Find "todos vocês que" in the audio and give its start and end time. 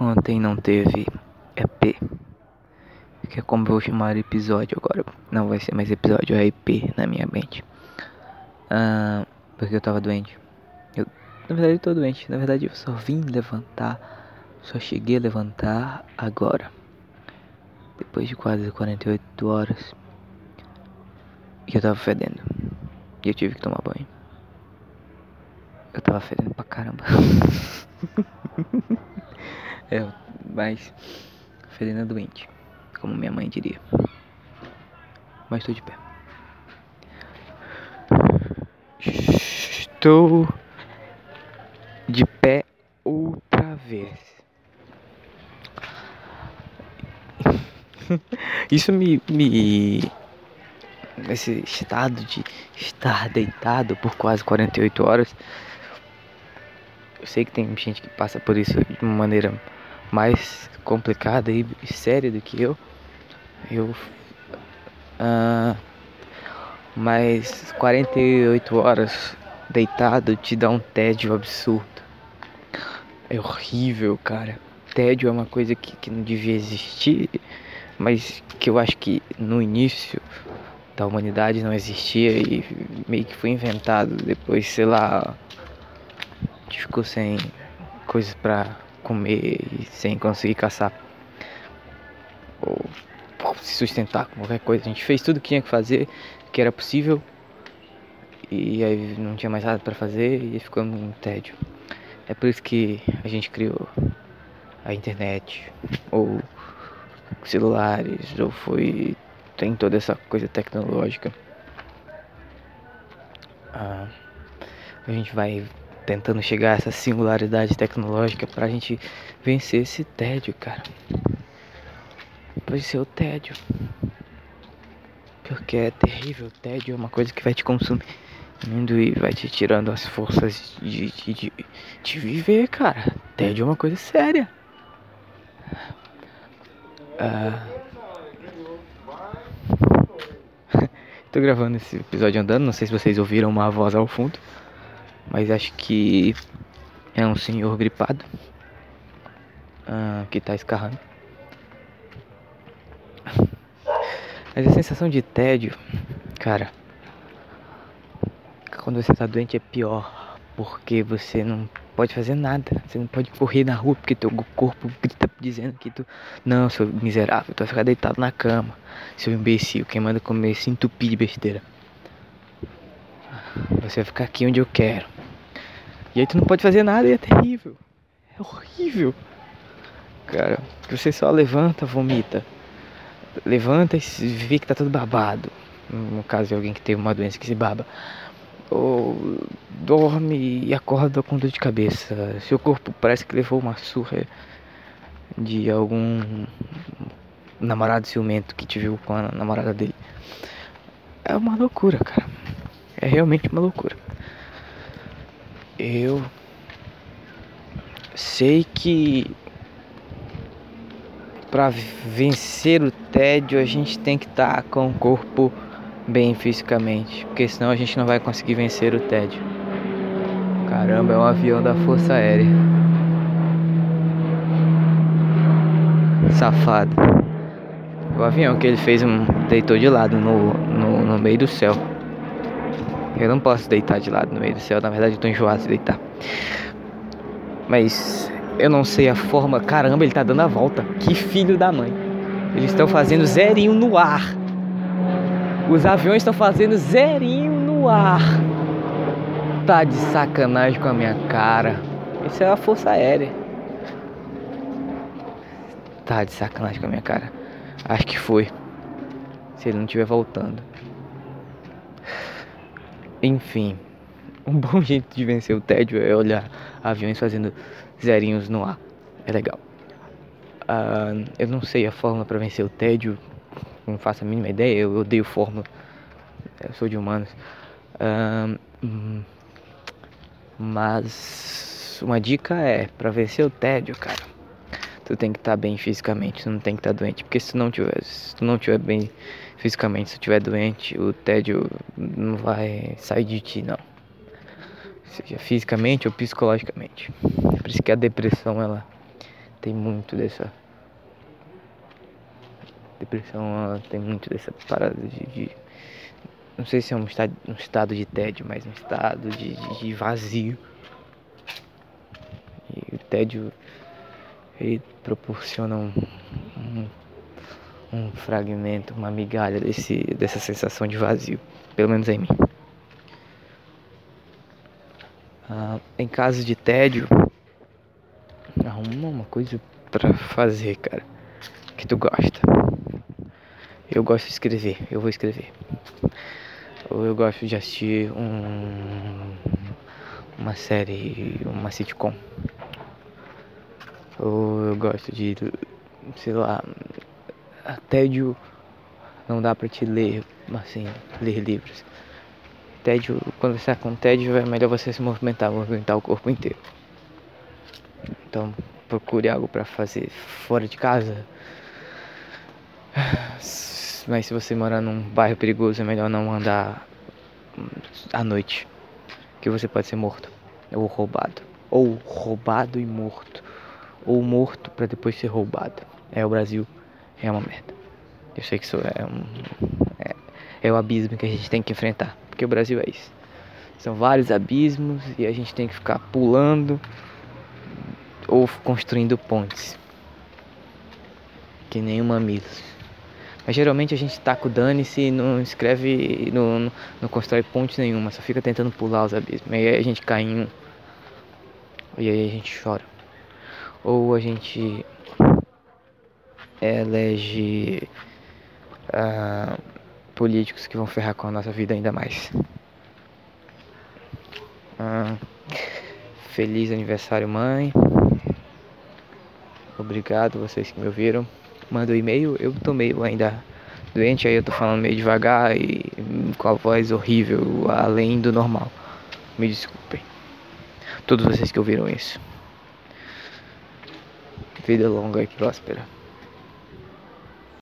431.06-431.58